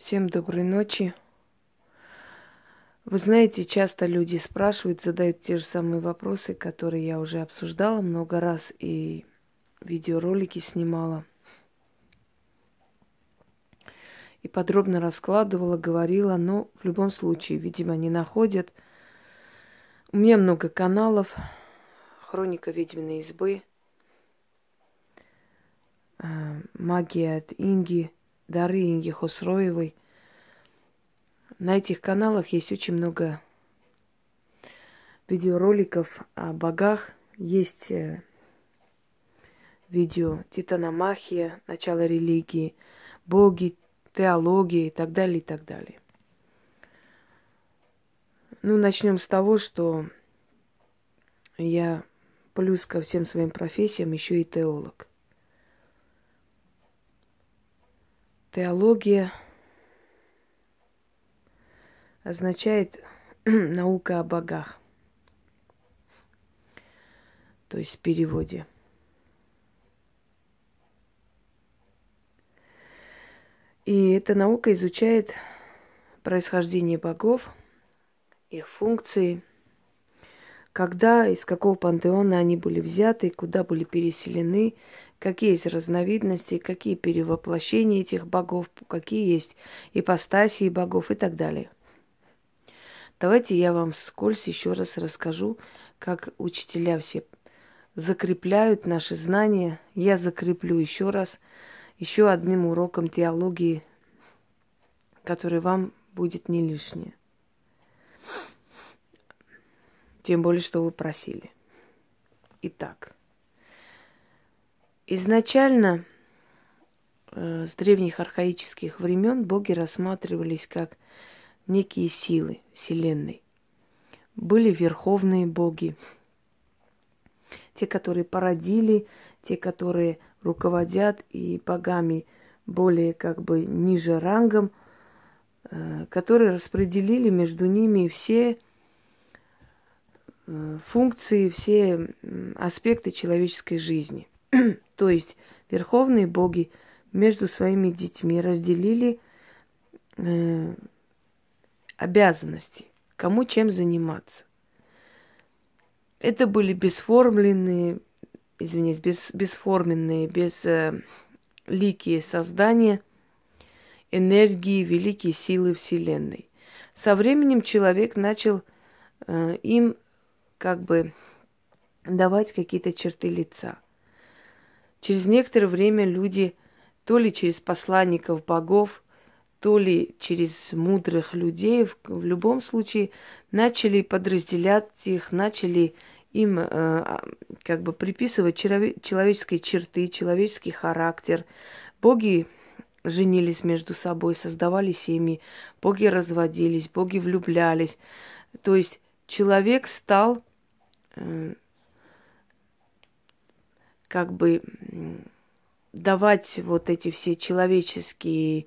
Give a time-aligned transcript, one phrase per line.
[0.00, 1.12] Всем доброй ночи.
[3.04, 8.40] Вы знаете, часто люди спрашивают, задают те же самые вопросы, которые я уже обсуждала много
[8.40, 9.26] раз и
[9.82, 11.26] видеоролики снимала.
[14.42, 18.72] И подробно раскладывала, говорила, но в любом случае, видимо, не находят.
[20.12, 21.36] У меня много каналов.
[22.20, 23.62] Хроника ведьминой избы.
[26.20, 28.10] Э, магия от Инги.
[28.50, 29.94] Дары Инги Хосроевой.
[31.60, 33.40] На этих каналах есть очень много
[35.28, 37.12] видеороликов о богах.
[37.36, 38.24] Есть э,
[39.88, 42.74] видео Титаномахия, начало религии,
[43.24, 43.76] боги,
[44.14, 46.00] теология и так далее, и так далее.
[48.62, 50.06] Ну, начнем с того, что
[51.56, 52.02] я
[52.54, 55.06] плюс ко всем своим профессиям еще и теолог.
[58.52, 59.32] Теология
[62.24, 63.00] означает
[63.44, 64.80] наука о богах.
[67.68, 68.66] То есть в переводе.
[73.84, 75.32] И эта наука изучает
[76.24, 77.50] происхождение богов,
[78.50, 79.42] их функции,
[80.72, 84.74] когда, из какого пантеона они были взяты, куда были переселены,
[85.20, 89.54] какие есть разновидности, какие перевоплощения этих богов, какие есть
[89.92, 91.70] ипостасии богов и так далее.
[93.20, 95.58] Давайте я вам скользь еще раз расскажу,
[95.98, 97.22] как учителя все
[97.94, 99.78] закрепляют наши знания.
[99.94, 101.38] Я закреплю еще раз,
[101.98, 103.84] еще одним уроком теологии,
[105.22, 107.12] который вам будет не лишнее.
[110.22, 111.50] Тем более, что вы просили.
[112.62, 113.14] Итак,
[115.10, 116.04] изначально
[117.32, 120.96] э, с древних архаических времен боги рассматривались как
[121.66, 123.42] некие силы Вселенной.
[124.36, 125.96] Были верховные боги,
[127.74, 129.06] те, которые породили,
[129.42, 132.24] те, которые руководят и богами
[132.66, 134.70] более как бы ниже рангом,
[135.70, 138.58] э, которые распределили между ними все
[140.52, 142.08] Э, функции, все
[142.56, 144.26] аспекты человеческой жизни.
[144.96, 145.36] То есть
[145.70, 146.70] верховные боги
[147.12, 149.20] между своими детьми разделили
[150.16, 150.74] э,
[151.96, 154.44] обязанности, кому чем заниматься.
[156.18, 158.00] Это были бесформленные,
[158.58, 163.00] извиняюсь, без, бесформенные, безликие э, создания,
[164.10, 166.48] энергии, великие силы Вселенной.
[166.94, 168.62] Со временем человек начал
[169.26, 169.96] э, им
[170.58, 171.14] как бы
[172.04, 173.78] давать какие-то черты лица.
[175.00, 176.54] Через некоторое время люди
[177.04, 179.02] то ли через посланников богов,
[179.58, 183.10] то ли через мудрых людей, в, в любом случае
[183.50, 185.94] начали подразделять их, начали
[186.32, 187.22] им э, а,
[187.62, 191.44] как бы приписывать человеческие черты, человеческий характер.
[192.00, 192.46] Боги
[193.04, 195.40] женились между собой, создавали семьи,
[195.82, 197.98] боги разводились, боги влюблялись.
[198.62, 200.42] То есть человек стал
[204.10, 204.60] как бы
[205.92, 208.66] давать вот эти все человеческие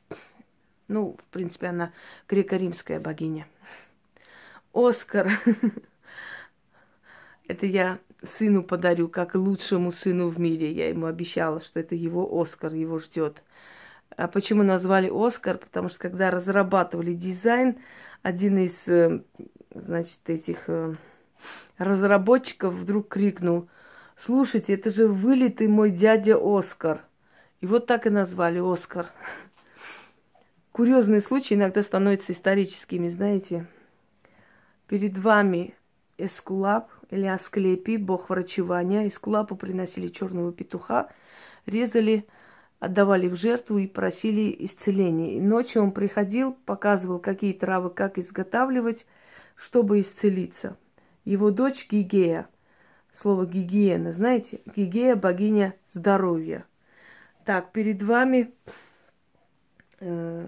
[0.87, 1.93] Ну, в принципе, она
[2.27, 3.45] греко-римская богиня.
[4.73, 5.29] Оскар.
[7.47, 10.71] Это я сыну подарю, как лучшему сыну в мире.
[10.71, 13.43] Я ему обещала, что это его Оскар, его ждет.
[14.17, 15.59] А почему назвали Оскар?
[15.59, 17.77] Потому что когда разрабатывали дизайн,
[18.25, 19.21] один из, э,
[19.75, 20.95] значит, этих э,
[21.77, 23.69] разработчиков вдруг крикнул,
[24.17, 27.05] слушайте, это же вылитый мой дядя Оскар.
[27.61, 29.11] И вот так и назвали Оскар.
[30.71, 33.67] Курьезные случаи иногда становятся историческими, знаете.
[34.87, 35.75] Перед вами
[36.17, 39.07] Эскулап или Асклепий, бог врачевания.
[39.07, 41.11] Эскулапу приносили черного петуха,
[41.67, 42.25] резали
[42.85, 45.37] отдавали в жертву и просили исцеления.
[45.37, 49.05] И ночью он приходил, показывал, какие травы, как изготавливать,
[49.55, 50.77] чтобы исцелиться.
[51.23, 52.47] Его дочь Гигея,
[53.11, 56.65] слово гигиена, знаете, Гигея– богиня здоровья.
[57.45, 58.53] Так, перед вами
[59.99, 60.47] э,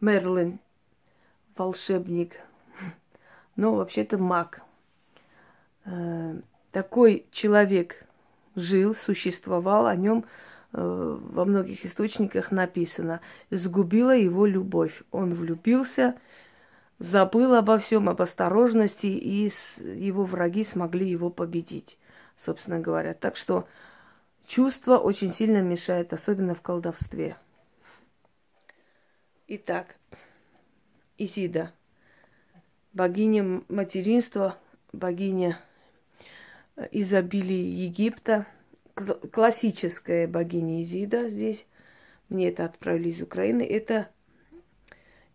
[0.00, 0.60] Мерлин,
[1.56, 2.34] волшебник,
[3.56, 4.62] но вообще-то маг.
[5.84, 6.36] Э,
[6.72, 8.04] такой человек
[8.54, 10.24] жил, существовал, о нем
[10.74, 15.02] во многих источниках написано, сгубила его любовь.
[15.12, 16.16] Он влюбился,
[16.98, 21.96] забыл обо всем, об осторожности, и его враги смогли его победить,
[22.36, 23.14] собственно говоря.
[23.14, 23.68] Так что
[24.48, 27.36] чувство очень сильно мешает, особенно в колдовстве.
[29.46, 29.94] Итак,
[31.18, 31.72] Исида.
[32.92, 34.58] богиня материнства,
[34.92, 35.60] богиня
[36.74, 38.46] э, изобилия Египта,
[38.94, 41.66] классическая богиня Изида здесь.
[42.28, 43.62] Мне это отправили из Украины.
[43.62, 44.08] Это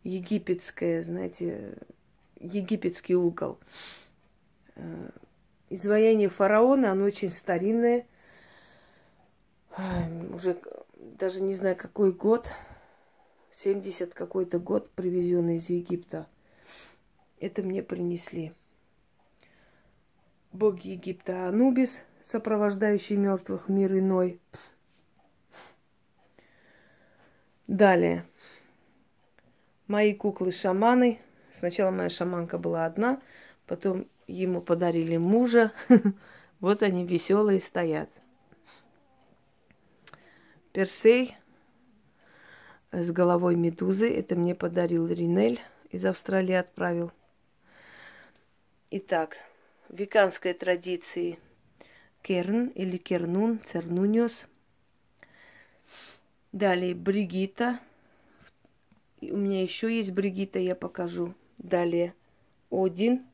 [0.04, 1.78] египетская, знаете,
[2.40, 3.60] египетский угол.
[4.76, 5.10] Э,
[5.70, 8.06] изваяние фараона, оно очень старинное.
[10.34, 10.60] Уже
[10.98, 12.48] даже не знаю, какой год.
[13.52, 16.28] 70 какой-то год, привезенный из Египта.
[17.40, 18.54] Это мне принесли.
[20.52, 24.40] Бог Египта Анубис, сопровождающий мертвых мир иной.
[27.68, 28.26] Далее.
[29.88, 31.20] Мои куклы-шаманы.
[31.58, 33.22] Сначала моя шаманка была одна,
[33.66, 35.72] потом ему подарили мужа.
[36.60, 38.10] Вот они веселые стоят.
[40.74, 41.38] Персей
[42.92, 44.10] с головой медузы.
[44.10, 45.62] Это мне подарил Ринель.
[45.90, 47.14] Из Австралии отправил.
[48.92, 49.38] Итак,
[49.88, 51.40] веканской традиции
[52.22, 54.46] Керн или Кернун, Цернуниус.
[56.52, 57.80] Далее Бригита.
[59.22, 61.34] У меня еще есть Бригита, я покажу.
[61.58, 62.14] Далее
[62.72, 63.26] Один,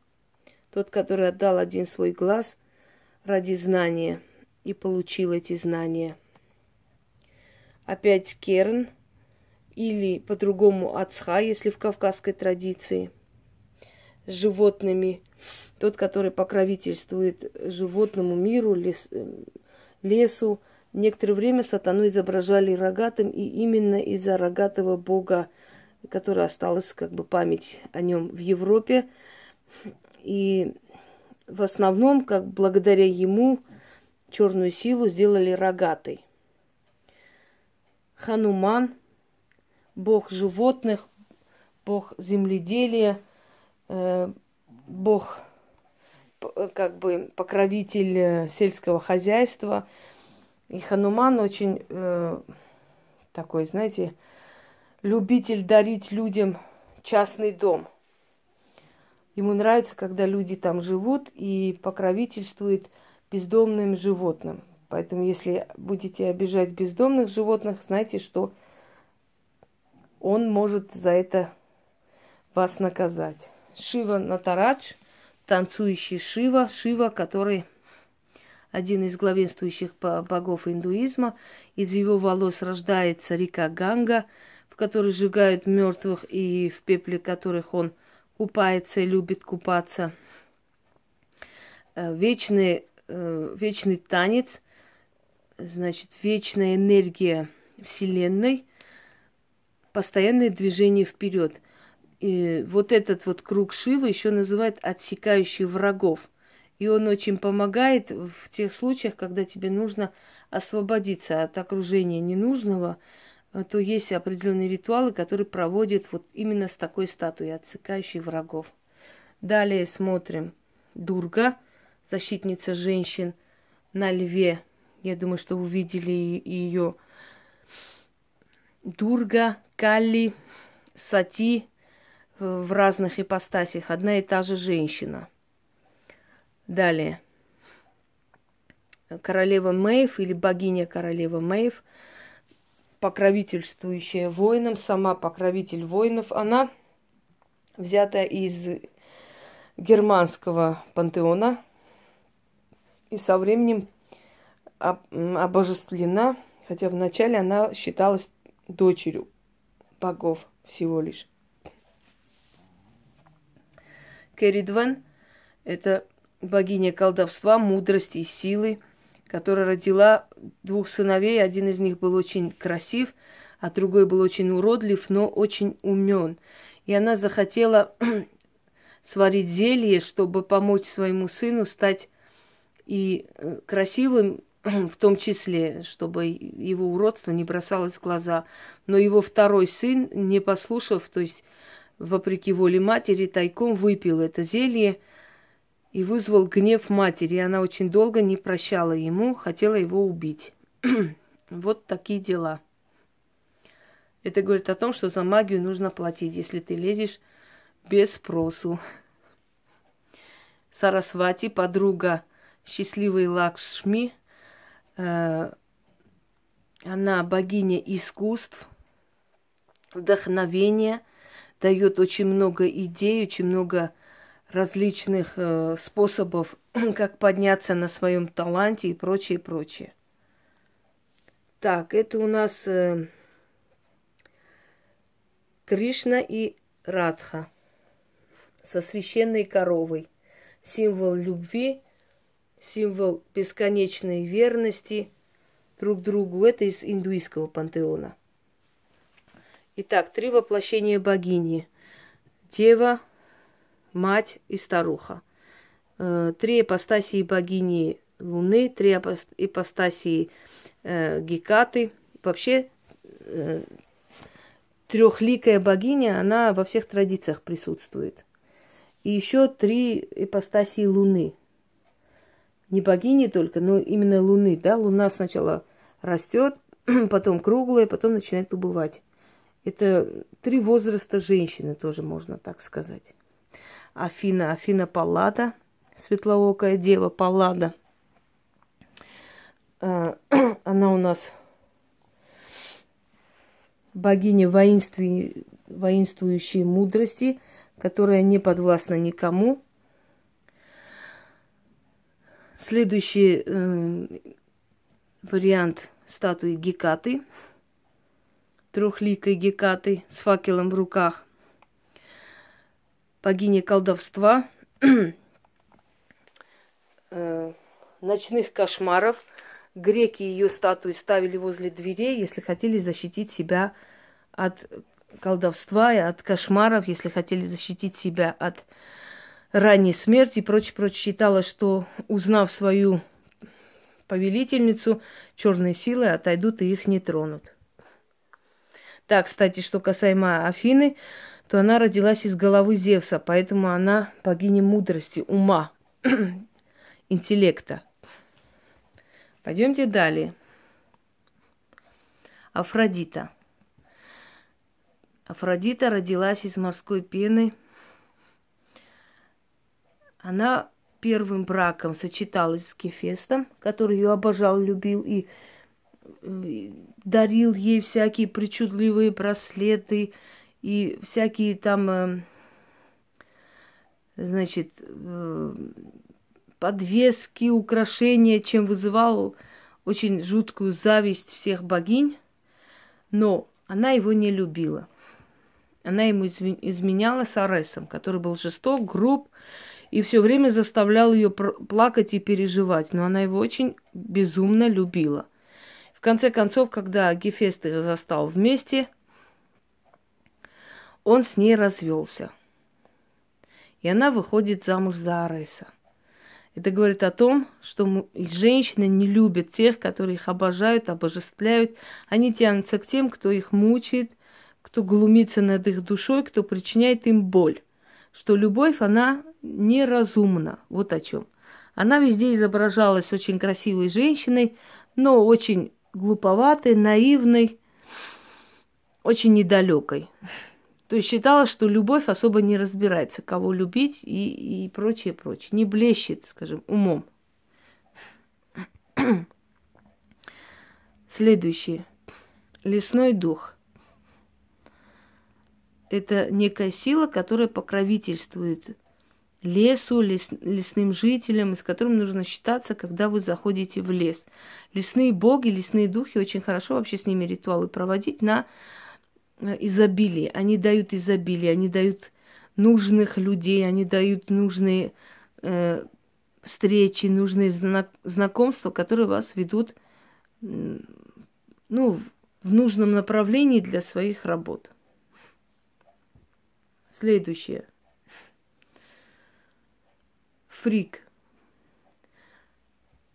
[0.71, 2.57] тот, который отдал один свой глаз
[3.23, 4.21] ради знания
[4.63, 6.17] и получил эти знания.
[7.85, 8.87] Опять Керн–
[9.75, 13.11] или по-другому ацха, если в кавказской традиции,
[14.25, 15.21] с животными.
[15.79, 19.25] Тот, который покровительствует животному миру, лес, э,
[20.01, 20.59] лесу.
[20.93, 25.49] Некоторое время сатану изображали рогатым, и именно из-за рогатого бога,
[26.09, 29.07] который осталась как бы память о нем в Европе.
[30.23, 30.73] И
[31.47, 33.59] в основном, как благодаря ему,
[34.29, 36.21] черную силу сделали рогатой.
[38.15, 38.93] Хануман–
[39.95, 41.07] бог животных,
[41.85, 43.19] бог земледелия,
[43.87, 45.39] бог
[46.73, 49.87] как бы покровитель э, сельского хозяйства.
[50.67, 52.39] И Хануман очень э,
[53.33, 54.13] такой, знаете,
[55.01, 56.57] любитель дарить людям
[57.03, 57.87] частный дом.
[59.35, 62.89] Ему нравится, когда люди там живут и покровительствует
[63.31, 64.61] бездомным животным.
[64.87, 68.53] Поэтому, если будете обижать бездомных животных, знайте, что
[70.21, 71.51] он может за это
[72.53, 73.51] вас наказать.
[73.75, 74.93] Шива Натарадж,
[75.45, 77.65] танцующий Шива, Шива, который
[78.71, 81.37] один из главенствующих богов индуизма.
[81.75, 84.25] Из его волос рождается река Ганга,
[84.69, 87.93] в которой сжигают мертвых и в пепле которых он
[88.37, 90.11] купается и любит купаться.
[91.95, 94.61] Э, вечный, э, вечный танец,
[95.57, 97.47] значит, вечная энергия
[97.81, 98.65] Вселенной–
[99.95, 101.61] постоянное движение вперед.
[102.19, 106.29] И вот этот вот круг Шивы еще называют отсекающий врагов.
[106.79, 110.11] И он очень помогает в тех случаях, когда тебе нужно
[110.49, 112.97] освободиться от окружения ненужного,
[113.69, 118.67] то есть определенные ритуалы, которые проводят вот именно с такой статуей, отсекающей врагов.
[119.39, 120.53] Далее смотрим
[120.93, 121.55] Дурга,
[122.09, 123.33] защитница женщин
[123.93, 124.61] на льве.
[125.03, 126.95] Я думаю, что увидели ее.
[128.83, 130.33] Дурга, Калли,
[130.95, 131.67] Сати
[132.39, 133.91] в разных ипостасях.
[133.91, 135.27] Одна и та же женщина.
[136.67, 137.21] Далее.
[139.21, 141.83] Королева Мэйв или богиня королева Мэйв,
[142.99, 146.69] покровительствующая воинам, сама покровитель воинов, она
[147.77, 148.67] взята из
[149.77, 151.63] германского пантеона
[153.09, 153.87] и со временем
[154.79, 156.35] обожествлена,
[156.67, 158.29] хотя вначале она считалась
[158.67, 159.27] дочерью
[159.99, 161.27] богов всего лишь.
[164.35, 165.03] Керидван–
[165.63, 166.05] это
[166.41, 168.79] богиня колдовства, мудрости и силы,
[169.27, 170.27] которая родила
[170.63, 171.41] двух сыновей.
[171.41, 173.13] Один из них был очень красив,
[173.59, 176.37] а другой был очень уродлив, но очень умен.
[176.85, 177.95] И она захотела
[179.03, 182.09] сварить зелье, чтобы помочь своему сыну стать
[182.85, 188.45] и э, красивым, в том числе, чтобы его уродство не бросалось в глаза.
[188.85, 191.43] Но его второй сын, не послушав, то есть
[191.99, 194.99] вопреки воле матери, тайком выпил это зелье
[195.91, 197.37] и вызвал гнев матери.
[197.37, 200.53] Она очень долго не прощала ему, хотела его убить.
[201.49, 202.59] вот такие дела.
[204.23, 207.19] Это говорит о том, что за магию нужно платить, если ты лезешь
[207.89, 208.79] без спросу.
[210.71, 212.23] Сарасвати, подруга
[212.65, 214.13] счастливой Лакшми–
[214.97, 215.51] Э,
[216.83, 218.67] она богиня искусств,
[219.93, 221.01] вдохновения,
[221.65, 223.91] дает очень много идей, очень много
[224.51, 226.55] различных э, способов,
[226.95, 229.95] как подняться на своем таланте и прочее, прочее.
[231.61, 233.07] Так, это у нас э,
[235.65, 237.49] Кришна и Радха
[238.63, 240.07] со священной коровой.
[240.63, 241.81] Символ любви,
[242.59, 245.09] символ бесконечной верности
[245.79, 246.45] друг другу.
[246.45, 248.15] Это из индуистского пантеона.
[249.77, 251.67] Итак, три воплощения богини.
[252.49, 253.01] Дева,
[253.91, 255.21] мать и старуха.
[255.97, 260.29] Э, три ипостасии богини Луны, три ипостасии
[260.83, 261.91] э, Гекаты.
[262.23, 262.69] Вообще
[263.19, 263.63] э,
[264.87, 268.23] трехликая богиня, она во всех традициях присутствует.
[269.03, 271.33] И еще три ипостасии Луны.
[272.69, 274.55] Не богини только, но именно Луны.
[274.55, 274.77] Да?
[274.77, 275.65] Луна сначала
[276.01, 276.55] растет,
[277.09, 279.01] потом круглая, потом начинает убывать.
[279.65, 283.13] Это три возраста женщины, тоже можно так сказать.
[283.95, 285.53] Афина, Афина Паллада,
[285.95, 287.73] светлоокая дева Паллада.
[289.81, 290.17] А,
[290.63, 291.31] она у нас
[293.95, 297.39] богиня воинствующей, воинствующей мудрости,
[297.79, 299.63] которая не подвластна никому.
[302.59, 304.07] Следующий э,
[305.23, 307.21] вариант статуи Гекаты,
[308.75, 311.25] трехликой Гекаты с факелом в руках,
[313.23, 314.47] богиня колдовства,
[317.09, 317.53] э,
[318.01, 319.23] ночных кошмаров–
[319.75, 323.73] Греки ее статуи ставили возле дверей, если хотели защитить себя
[324.31, 324.69] от
[325.19, 328.63] колдовства и от кошмаров, если хотели защитить себя от
[329.51, 331.03] ранней смерти и прочее, прочее.
[331.03, 333.01] Считалось, что узнав свою
[334.07, 335.01] повелительницу,
[335.35, 337.54] черные силы отойдут и их не тронут.
[339.07, 340.95] Так, кстати, что касаемо Афины,
[341.47, 345.71] то она родилась из головы Зевса, поэтому она богиня мудрости, ума,
[347.09, 347.83] интеллекта.
[349.43, 350.33] Пойдемте далее.
[352.51, 353.29] Афродита.
[355.27, 357.53] Афродита родилась из морской пены.
[360.19, 365.27] Она первым браком сочеталась с Кефестом, который ее обожал, любил и
[366.21, 370.13] дарил ей всякие причудливые браслеты
[370.61, 372.19] и всякие там, э,
[374.17, 375.55] значит, э,
[376.59, 379.35] подвески, украшения, чем вызывал
[379.85, 382.17] очень жуткую зависть всех богинь.
[383.11, 384.87] Но она его не любила.
[385.83, 389.29] Она ему изменяла с Аресом, который был жесток, груб,
[389.91, 392.93] и все время заставлял ее плакать и переживать.
[392.93, 395.27] Но она его очень безумно любила.
[396.05, 398.89] Конце концов, когда Гефест их застал вместе,
[401.03, 402.29] он с ней развелся.
[403.81, 405.65] И она выходит замуж за Ареса.
[406.53, 411.75] Это говорит о том, что женщины не любят тех, которые их обожают, обожествляют.
[412.07, 414.11] Они тянутся к тем, кто их мучает,
[414.61, 417.63] кто глумится над их душой, кто причиняет им боль.
[418.11, 420.59] Что любовь, она неразумна.
[420.69, 421.25] Вот о чем.
[421.73, 424.55] Она везде изображалась очень красивой женщиной,
[424.95, 427.59] но очень глуповатой, наивной,
[429.03, 430.09] очень недалекой.
[430.87, 435.49] То есть считала, что любовь особо не разбирается, кого любить и, и прочее, прочее.
[435.51, 437.05] Не блещет, скажем, умом.
[441.07, 441.85] Следующее.
[442.63, 443.55] Лесной дух.
[445.89, 448.77] Это некая сила, которая покровительствует
[449.45, 454.25] лесу, лес, лесным жителям, с которым нужно считаться, когда вы заходите в лес.
[454.73, 458.45] Лесные боги, лесные духи, очень хорошо вообще с ними ритуалы проводить на
[459.39, 460.29] Э, изобилие.
[460.31, 462.11] Они дают изобилие, они дают
[462.55, 464.93] нужных людей, они дают нужные
[465.41, 465.85] э,
[466.41, 469.75] встречи, нужные знак, знакомства, которые вас ведут
[470.41, 471.99] ну,
[472.43, 474.69] в нужном направлении для своих работ.
[476.91, 477.65] Следующее.
[480.65, 481.03] Фрик.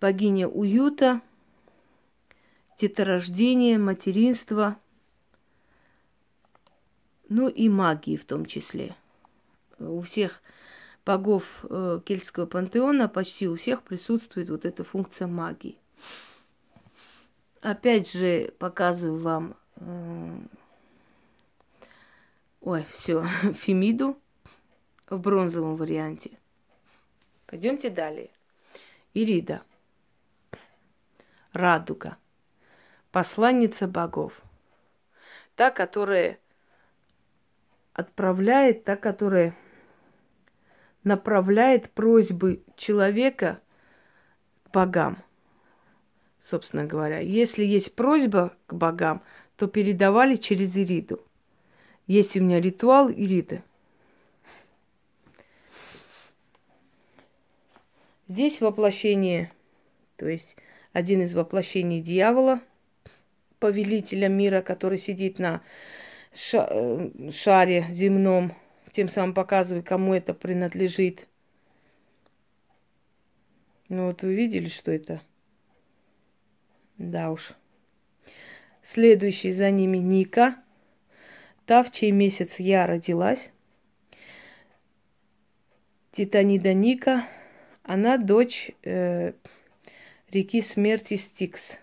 [0.01, 1.21] Богиня уюта,
[2.79, 4.79] деторождения, материнства–
[7.29, 8.95] ну и магии в том числе.
[9.81, 10.43] У всех
[11.07, 15.77] богов э, кельтского пантеона почти у всех присутствует вот эта функция магии.
[17.63, 20.39] Опять же показываю вам, э,
[22.61, 24.17] ой, все, Фемиду
[25.09, 26.40] в бронзовом варианте.
[27.51, 28.31] Пойдемте далее.
[29.13, 29.63] Ирида.
[31.53, 32.17] Радуга.
[33.11, 34.41] Посланница богов.
[35.57, 36.39] Та, которая
[37.93, 39.57] отправляет та, которая
[41.03, 43.61] направляет просьбы человека
[44.63, 45.19] к богам.
[46.45, 49.25] Собственно говоря, если есть просьба к богам,
[49.57, 51.21] то передавали через Ириду.
[52.07, 53.65] Есть у меня ритуал Ириды.
[58.31, 59.51] Здесь воплощение,
[60.15, 60.57] то есть
[60.93, 62.61] один из воплощений дьявола,
[63.59, 65.63] повелителя мира, который сидит на
[66.53, 68.53] э, шаре земном,
[68.93, 71.27] тем самым показывая, кому это принадлежит.
[73.89, 75.21] Ну вот вы видели, что это?
[76.99, 77.55] Да уж.
[78.81, 80.55] Следующий за ними Ника,
[81.67, 83.51] та, в чей месяц я родилась.
[86.13, 87.27] Титанида Ника,
[87.91, 89.33] она дочь э,
[90.31, 91.77] реки смерти Стикс.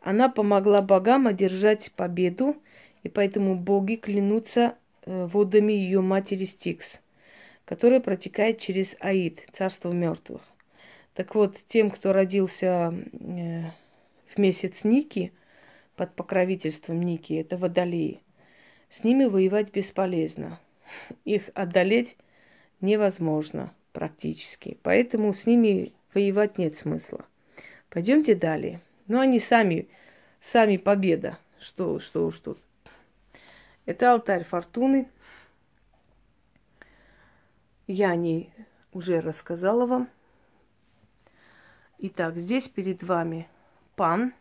[0.00, 2.56] Она помогла богам одержать победу,
[3.04, 4.74] и поэтому боги клянутся
[5.06, 7.00] э, водами ее матери Стикс,
[7.64, 10.42] которая протекает через Аид, царство мертвых.
[11.14, 13.70] Так вот, тем, кто родился э,
[14.26, 15.32] в месяц Ники,
[15.94, 18.20] под покровительством Ники, это водолеи,
[18.90, 20.58] с ними воевать бесполезно.
[21.24, 22.16] Их одолеть
[22.80, 24.76] невозможно практически.
[24.82, 27.24] Поэтому с ними воевать нет смысла.
[27.88, 28.80] Пойдемте далее.
[29.06, 29.88] Но они сами,
[30.42, 31.38] сами победа.
[31.58, 32.58] Что, что уж тут.
[33.86, 35.08] Это алтарь фортуны.
[37.86, 38.52] Я о ней
[38.92, 40.08] уже рассказала вам.
[41.98, 43.48] Итак, здесь перед вами
[43.94, 44.34] пан.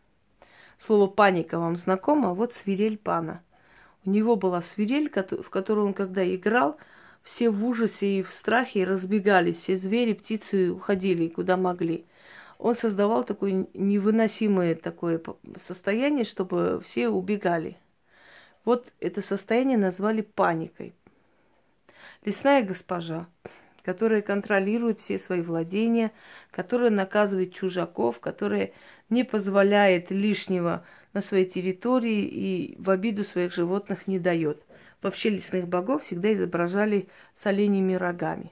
[0.77, 3.43] Слово паника вам знакомо, а вот свирель пана.
[4.05, 6.77] У него была свирель, в которую он когда играл,
[7.23, 12.05] все в ужасе и в страхе разбегались, все звери, птицы уходили куда могли
[12.63, 15.21] он создавал такое невыносимое такое
[15.61, 17.75] состояние, чтобы все убегали.
[18.63, 20.93] Вот это состояние назвали паникой.
[22.23, 23.27] Лесная госпожа,
[23.83, 26.13] которая контролирует все свои владения,
[26.51, 28.71] которая наказывает чужаков, которая
[29.09, 34.63] не позволяет лишнего на своей территории и в обиду своих животных не дает.
[35.03, 38.51] Вообще лесных богов всегда изображали с оленями рогами.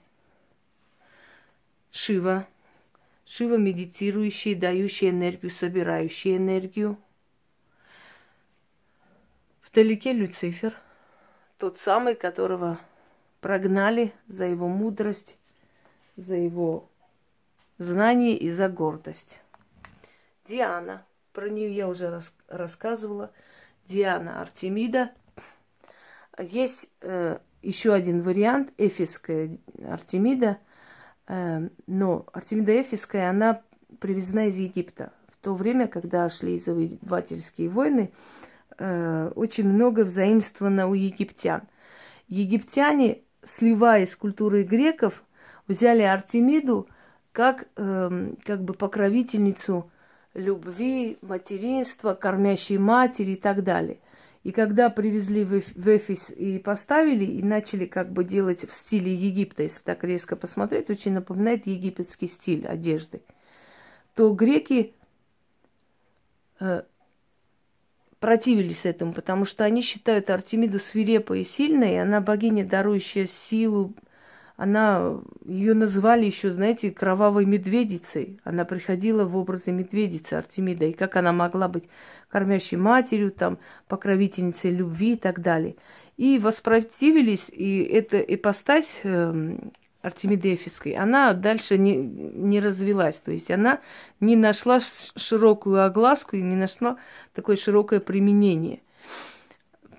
[1.91, 2.45] Шива
[3.25, 6.97] Шива медитирующий, дающий энергию, собирающий энергию.
[9.65, 10.75] Вдалеке Люцифер,
[11.57, 12.77] тот самый, которого
[13.39, 15.37] прогнали за его мудрость,
[16.17, 16.89] за его
[17.77, 19.39] знание и за гордость.
[20.43, 23.31] Диана, про нее я уже рас- рассказывала.
[23.85, 25.13] Диана Артемида.
[26.39, 30.57] Есть э, еще один вариант, эфисская Артемида–
[31.31, 33.61] Эм, но Артемида Эфиская, она
[33.99, 35.13] привезена из Египта.
[35.29, 38.11] В то время, когда шли завоевательские войны,
[38.77, 41.61] э, очень много взаимствовано у египтян.
[42.27, 45.23] Египтяне, сливаясь с культурой греков,
[45.69, 46.89] взяли Артемиду
[47.31, 49.89] как, эм, как бы покровительницу
[50.33, 53.99] любви, материнства, кормящей матери и так далее–
[54.43, 59.63] и когда привезли в Эфис и поставили, и начали как бы делать в стиле Египта,
[59.63, 63.21] если так резко посмотреть, очень напоминает египетский стиль одежды,
[64.15, 64.95] то греки
[66.59, 66.81] э,
[68.19, 73.93] противились этому, потому что они считают Артемиду свирепой и сильной, и она богиня, дарующая силу,
[74.61, 78.39] она, ее называли еще, знаете, кровавой медведицей.
[78.43, 80.85] Она приходила в образе медведицы Артемида.
[80.85, 81.85] И как она могла быть
[82.29, 85.77] кормящей матерью, там, покровительницей любви и так далее.
[86.17, 89.57] И воспротивились, и эта ипостась э,
[90.03, 93.15] Артемиды Эфиской, она дальше не, не развилась.
[93.15, 93.79] То есть она
[94.19, 96.97] не нашла широкую огласку и не нашла
[97.33, 98.81] такое широкое применение.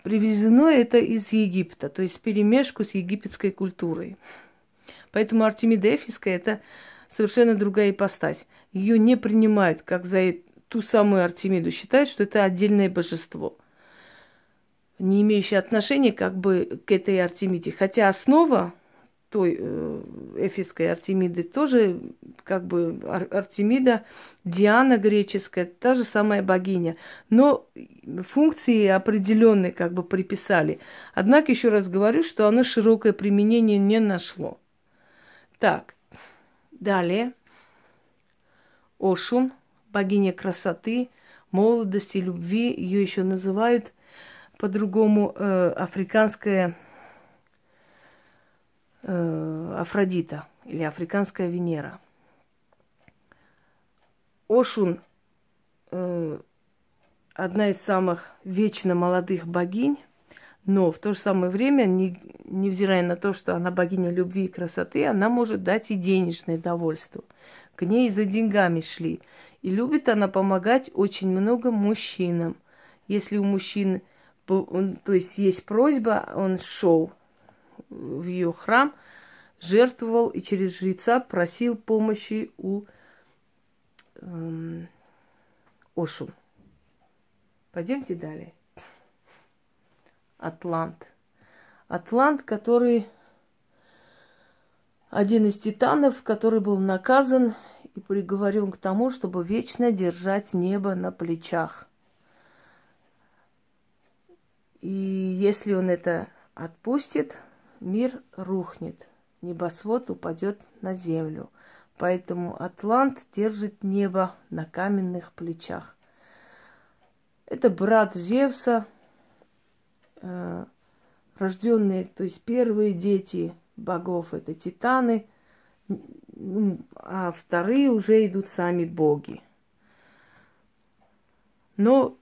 [0.04, 4.16] Привезено это из Египта, то есть перемешку с египетской культурой.
[5.12, 6.60] Поэтому Артемида Эфиская– это
[7.08, 8.46] совершенно другая ипостась.
[8.72, 10.34] Ее не принимают как за
[10.68, 13.58] ту самую Артемиду, считают, что это отдельное божество,
[14.98, 17.72] не имеющее отношения как бы к этой Артемиде.
[17.72, 18.72] Хотя основа
[19.28, 20.02] той э,
[20.38, 22.00] эфисской Артемиды тоже
[22.44, 24.04] как бы Ар- Артемида,
[24.44, 26.96] Диана греческая, та же самая богиня.
[27.28, 27.68] Но
[28.30, 30.80] функции определенные как бы приписали.
[31.14, 34.58] Однако еще раз говорю, что оно широкое применение не нашло.
[35.62, 35.94] Так,
[36.72, 37.34] далее.
[38.98, 39.52] Ошун,
[39.92, 41.08] богиня красоты,
[41.52, 42.74] молодости, любви.
[42.74, 43.92] Ее еще называют
[44.58, 46.74] по-другому э, африканская
[49.02, 52.00] э, Афродита или африканская Венера.
[54.48, 55.00] Ошун
[55.92, 56.40] э,
[57.34, 60.00] одна из самых вечно молодых богинь,
[60.64, 64.48] Но в то же самое время, не, невзирая на то, что она богиня любви и
[64.48, 67.24] красоты, она может дать и денежное довольство.
[67.74, 69.20] К ней за деньгами шли.
[69.62, 72.56] И любит она помогать очень много мужчинам.
[73.08, 74.02] Если у мужчин,
[74.46, 77.12] то есть есть просьба, он шел
[77.88, 78.94] в ее храм,
[79.60, 82.84] жертвовал и через жреца просил помощи у
[84.20, 84.88] эм,
[85.96, 86.30] Ошу.
[87.72, 88.52] Пойдемте далее.
[90.42, 91.06] Атлант.
[91.86, 93.06] Атлант, который
[95.08, 97.54] один из титанов, который был наказан
[97.94, 101.86] и приговорен к тому, чтобы вечно держать небо на плечах.
[104.80, 107.38] И если он это отпустит,
[107.78, 109.06] мир рухнет,
[109.42, 111.50] небосвод упадет на землю.
[111.98, 115.96] Поэтому Атлант держит небо на каменных плечах.
[117.46, 118.86] Это брат Зевса,
[120.22, 120.64] э,
[121.36, 125.26] рожденные, то есть первые дети богов это титаны,
[126.96, 129.42] а вторые уже идут сами боги.
[131.76, 132.16] Но,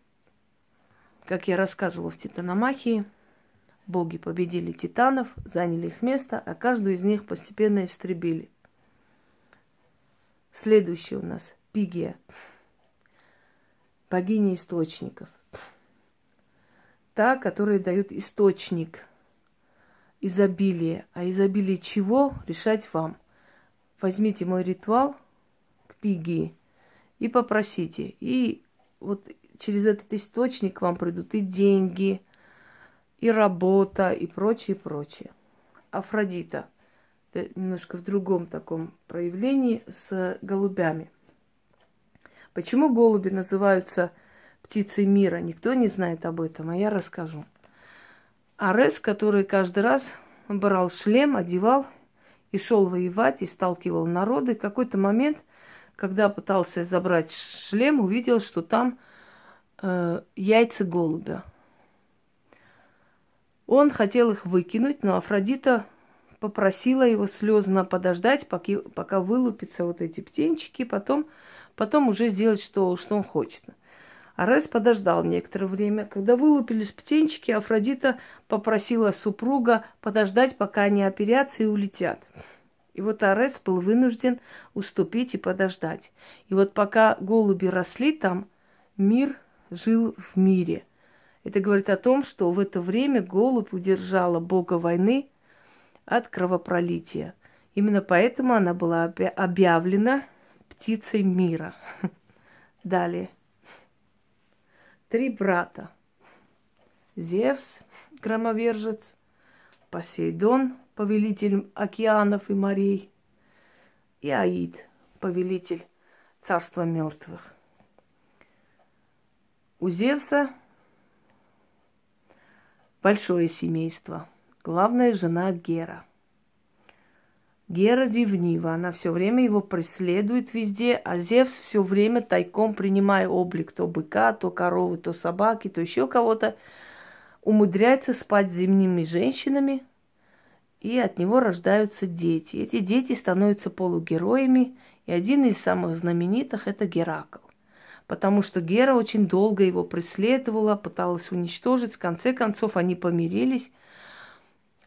[1.25, 3.05] как я рассказывала в Титаномахии,
[3.87, 8.49] боги победили титанов, заняли их место, а каждую из них постепенно истребили.
[10.53, 12.17] Следующий у нас Пигия,
[14.09, 15.29] богиня источников
[17.21, 19.05] та, которая дает источник
[20.23, 21.05] изобилия.
[21.13, 23.19] А изобилие чего решать вам.
[24.01, 25.15] Возьмите мой ритуал
[25.87, 26.55] к пиги
[27.19, 28.15] и попросите.
[28.21, 28.63] И
[29.01, 29.29] вот
[29.59, 32.23] через этот источник вам придут и деньги,
[33.19, 35.31] и работа, и прочее, прочее.
[35.91, 36.71] Афродита.
[37.35, 41.11] Немножко в другом таком проявлении с голубями.
[42.55, 44.11] Почему голуби называются
[44.71, 45.39] птицей мира.
[45.39, 47.45] Никто не знает об этом, а я расскажу.
[48.57, 50.05] Арес, который каждый раз
[50.49, 51.87] брал шлем, одевал
[52.53, 55.39] и шел воевать, и сталкивал народы, в какой-то момент,
[55.97, 58.97] когда пытался забрать шлем, увидел, что там
[59.83, 61.43] э, яйца голубя.
[63.67, 65.85] Он хотел их выкинуть, но Афродита
[66.39, 71.27] попросила его слезно подождать, пока, пока вылупятся вот эти птенчики, потом,
[71.75, 73.65] потом уже сделать, что, что он хочет.
[74.41, 76.07] Арес подождал некоторое время.
[76.07, 82.19] Когда вылупились птенчики, Афродита попросила супруга подождать, пока они оперятся и улетят.
[82.95, 84.41] И вот Арес был вынужден
[84.73, 86.11] уступить и подождать.
[86.49, 88.49] И вот пока голуби росли там,
[88.97, 89.37] мир
[89.71, 90.85] жил в мире.
[91.45, 95.29] Это говорит о том, что в это время голубь удержала бога войны
[96.07, 97.35] от кровопролития.
[97.75, 100.23] Именно поэтому она была объявлена
[100.71, 101.75] птицей мира.
[102.85, 103.29] Далее
[105.11, 105.91] три брата.
[107.17, 107.81] Зевс,
[108.23, 109.15] громовержец,
[109.91, 113.11] Посейдон, повелитель океанов и морей,
[114.21, 114.87] и Аид,
[115.19, 115.85] повелитель
[116.41, 117.53] царства мертвых.
[119.81, 120.51] У Зевса
[123.03, 124.29] большое семейство.
[124.63, 126.05] Главная жена Гера–
[127.71, 133.71] Гера ревнива, она все время его преследует везде, а Зевс все время тайком, принимая облик
[133.71, 136.57] то быка, то коровы, то собаки, то еще кого-то,
[137.43, 139.85] умудряется спать с зимними женщинами,
[140.81, 142.57] и от него рождаются дети.
[142.57, 147.39] Эти дети становятся полугероями, и один из самых знаменитых– это Геракл.
[148.09, 151.95] Потому что Гера очень долго его преследовала, пыталась уничтожить.
[151.95, 153.71] В конце концов, они помирились–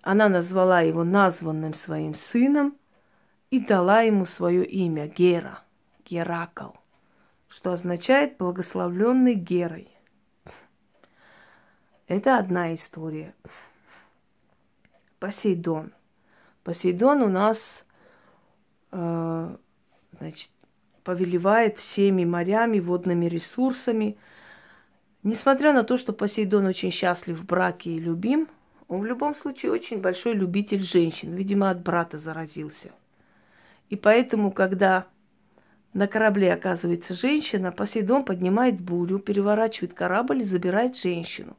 [0.04, 2.78] она назвала его названным своим сыном
[3.50, 5.64] и дала ему свое имя Гера,
[6.06, 6.72] Геракл,
[7.48, 9.88] что означает благословленный Герой.
[12.08, 13.34] Это одна история.
[15.20, 15.94] Посейдон.
[16.66, 17.86] Посейдон у нас
[18.92, 19.56] э,
[20.20, 20.52] значит,
[21.06, 24.18] повелевает всеми морями, водными ресурсами.
[25.24, 28.50] Несмотря на то, что Посейдон очень счастлив в браке и любим–
[28.88, 31.34] он в любом случае очень большой любитель женщин.
[31.34, 32.92] Видимо, от брата заразился.
[33.90, 35.06] И поэтому, когда
[35.94, 41.56] на корабле оказывается женщина, Посейдон поднимает бурю, переворачивает корабль и забирает женщину.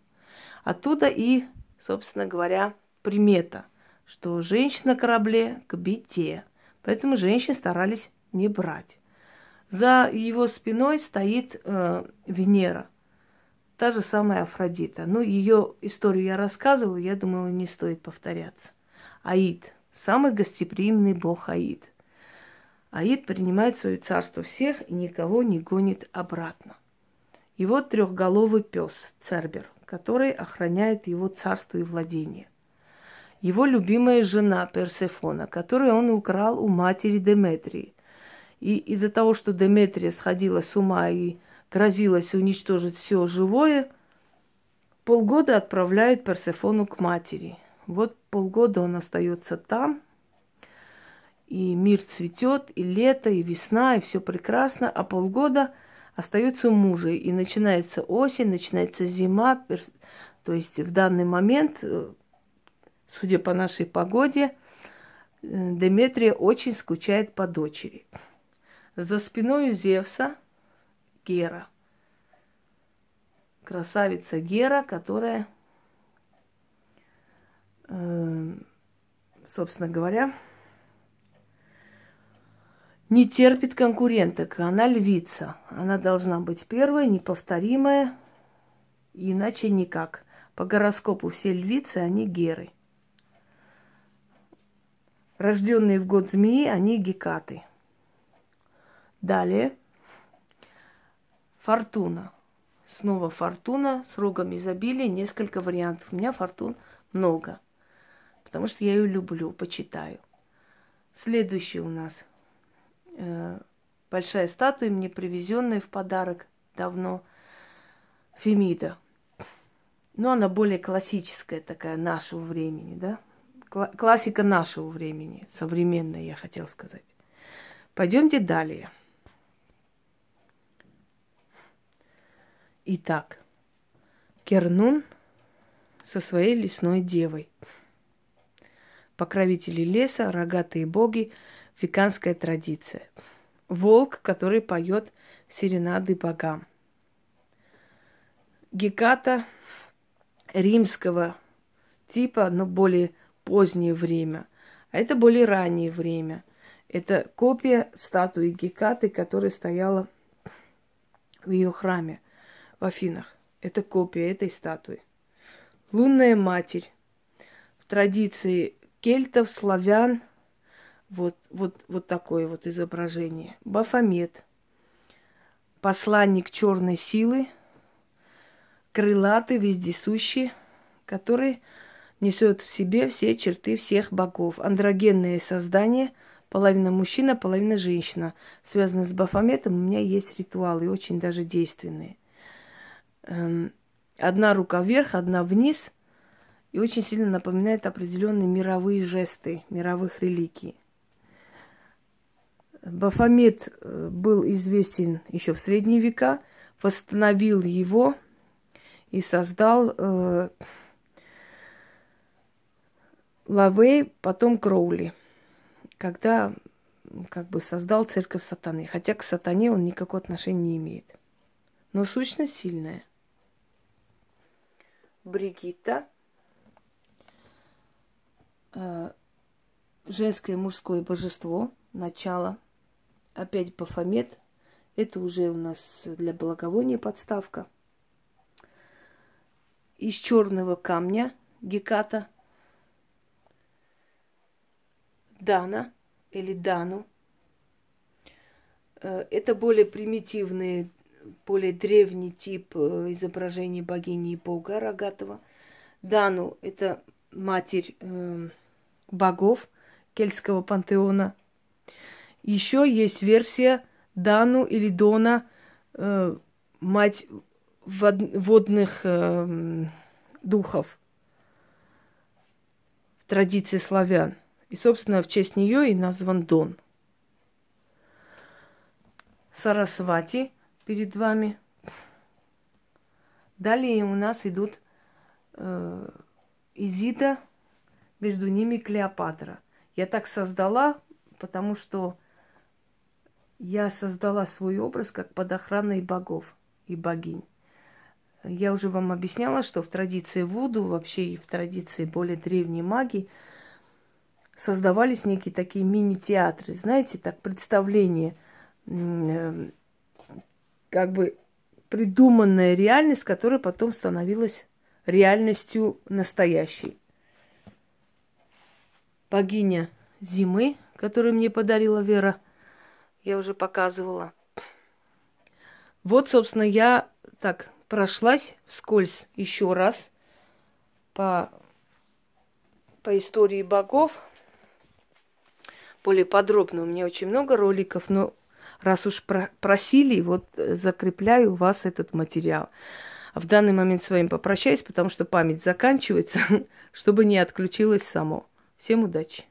[0.65, 1.45] Оттуда и,
[1.81, 3.67] собственно говоря, примета,
[4.05, 6.45] что женщина на корабле к бите.
[6.83, 8.99] Поэтому женщин старались не брать.
[9.71, 12.89] За его спиной стоит э, Венера–
[13.77, 15.05] Та же самая Афродита.
[15.07, 18.71] Ну, ее историю я рассказывала, я думаю, не стоит повторяться.
[19.23, 19.73] Аид.
[19.93, 21.85] Самый гостеприимный бог Аид.
[22.91, 26.77] Аид принимает свое царство всех и никого не гонит обратно.
[27.59, 32.49] Вот трехголовый пес, Цербер, который охраняет его царство и владение.
[33.41, 37.95] Его любимая жена Персефона, которую он украл у матери Деметрии.
[38.61, 41.37] И из-за того, что Деметрия сходила с ума и
[41.71, 43.91] грозилась уничтожить все живое,
[45.05, 47.57] полгода отправляют Персефону к матери.
[47.87, 50.01] Вот полгода он остается там,
[51.47, 55.75] и мир цветет, и лето, и весна, и все прекрасно, а полгода
[56.17, 59.65] остается у мужа, и начинается осень, начинается зима,
[60.45, 62.13] то есть в данный момент, э,
[63.19, 64.53] судя по нашей погоде, э,
[65.43, 68.07] Деметрия очень скучает по дочери.
[68.97, 70.37] За спиной Зевса
[71.25, 71.69] Гера.
[73.65, 75.47] Красавица Гера, которая,
[77.89, 78.55] э,
[79.55, 80.35] собственно говоря,
[83.09, 84.59] не терпит конкуренток.
[84.61, 85.57] Она львица.
[85.71, 88.17] Она должна быть первая, неповторимая,
[89.15, 90.25] иначе никак.
[90.55, 92.71] По гороскопу все львицы, они геры.
[95.39, 97.63] Рожденные в год змеи, они гекаты.
[99.21, 99.77] Далее.
[101.65, 102.31] Фортуна.
[102.87, 106.07] Снова фортуна с рогом изобилия, несколько вариантов.
[106.13, 106.77] У меня фортун
[107.13, 107.59] много,
[108.45, 110.19] потому что я ее люблю, почитаю.
[111.15, 112.27] Следующий у нас–
[113.17, 113.59] э,
[114.11, 116.47] большая статуя, мне привезенная в подарок
[116.77, 117.23] давно,
[118.41, 118.99] Фемида.
[120.17, 123.19] Но она более классическая такая нашего времени, да?
[123.71, 127.05] Кла- классика нашего времени, современная, я хотел сказать.
[127.95, 128.91] Пойдемте далее.
[132.87, 133.39] Итак,
[134.45, 135.05] Кернун
[136.05, 137.49] со своей лесной девой.
[139.17, 141.33] Покровители леса, рогатые боги–
[141.81, 143.09] веканская традиция.
[143.69, 145.15] Волк, который поет
[145.49, 146.67] серенады богам.
[148.71, 149.47] Геката
[150.53, 151.37] римского
[152.09, 153.13] типа, но более
[153.45, 154.47] позднее время.
[154.91, 156.45] А это более раннее время.
[156.91, 160.07] Это копия статуи Гекаты, которая стояла
[161.47, 162.21] в ее храме
[162.85, 163.35] в Афинах.
[163.63, 165.03] Это копия этой статуи.
[165.91, 166.93] Лунная матерь.
[167.79, 170.21] В традиции кельтов, славян–
[171.09, 173.57] вот, вот, вот такое вот изображение.
[173.65, 174.45] Бафомет.
[175.81, 177.47] Посланник черной силы,
[178.93, 180.53] крылатый, вездесущий,
[181.07, 181.63] который
[182.21, 184.59] несет в себе все черты всех богов.
[184.59, 186.13] Андрогенное создание,
[186.51, 188.35] половина мужчина, половина женщина.
[188.63, 192.19] Связанные с Бафометом у меня есть ритуалы, очень даже действенные.
[193.27, 193.73] Эм,
[194.19, 195.93] одна рука вверх, одна вниз,
[196.73, 200.77] и очень сильно напоминает определенные мировые жесты, мировых религий.
[202.83, 206.43] Бафомет э, был известен еще в средние века,
[206.83, 208.15] восстановил его
[209.11, 210.51] и создал э,
[213.47, 215.15] Лавей, потом Кроули,
[215.97, 216.53] когда
[217.31, 218.87] как бы создал церковь сатаны.
[218.87, 221.07] Хотя к сатане он никакого отношения не имеет.
[221.93, 223.05] Но сущность сильная.
[225.25, 226.07] Бригитта.
[228.73, 229.11] Э,
[230.07, 232.59] женское и мужское божество, начало–
[233.35, 234.39] Опять Бафомет.
[234.95, 237.67] Это уже у нас для благовония подставка.
[239.99, 242.29] Из черного камня геката.
[245.41, 245.93] Дана
[246.31, 247.07] или Дану.
[249.03, 250.91] Э, это более примитивный,
[251.47, 255.41] более древний тип э, изображения богини и бога рогатого.
[256.03, 257.03] Дану– это
[257.33, 258.49] матерь э,
[259.11, 259.69] богов
[260.15, 261.35] кельтского пантеона–
[262.45, 263.83] еще есть версия
[264.15, 265.47] Дану или Дона,
[265.95, 266.37] э,
[266.81, 267.27] мать
[267.87, 269.87] вод, водных э,
[270.43, 270.99] духов
[273.19, 274.35] в традиции славян.
[274.69, 276.77] И, собственно, в честь нее и назван Дон.
[279.55, 280.53] Сарасвати
[280.85, 281.59] перед вами.
[283.59, 284.79] Далее у нас идут
[285.55, 286.09] э,
[286.75, 287.39] Изида,
[288.21, 289.61] между ними Клеопатра.
[289.97, 291.01] Я так создала,
[291.39, 292.19] потому что
[293.59, 296.57] я создала свой образ как под охраной богов
[296.87, 297.45] и богинь.
[298.43, 303.29] Я уже вам объясняла, что в традиции Вуду, вообще и в традиции более древней магии,
[304.57, 308.37] создавались некие такие мини-театры, знаете, так, представление,
[308.87, 309.71] э,
[310.95, 311.37] как бы
[311.91, 314.67] придуманная реальность, которая потом становилась
[315.05, 316.97] реальностью настоящей.
[319.31, 319.91] Богиня
[320.23, 322.41] зимы, которую мне подарила Вера–
[323.25, 324.33] я уже показывала.
[326.05, 327.09] Вот, собственно, я
[327.41, 330.11] так прошлась вскользь еще раз
[331.15, 331.51] по,
[333.03, 334.13] по истории богов.
[336.05, 336.83] Более подробно.
[336.83, 338.35] У меня очень много роликов, но
[338.85, 342.69] раз уж про- просили, вот закрепляю у вас этот материал.
[343.33, 346.41] А в данный момент с вами попрощаюсь, потому что память заканчивается,
[346.93, 348.49] чтобы не отключилось само.
[348.77, 349.45] Всем удачи!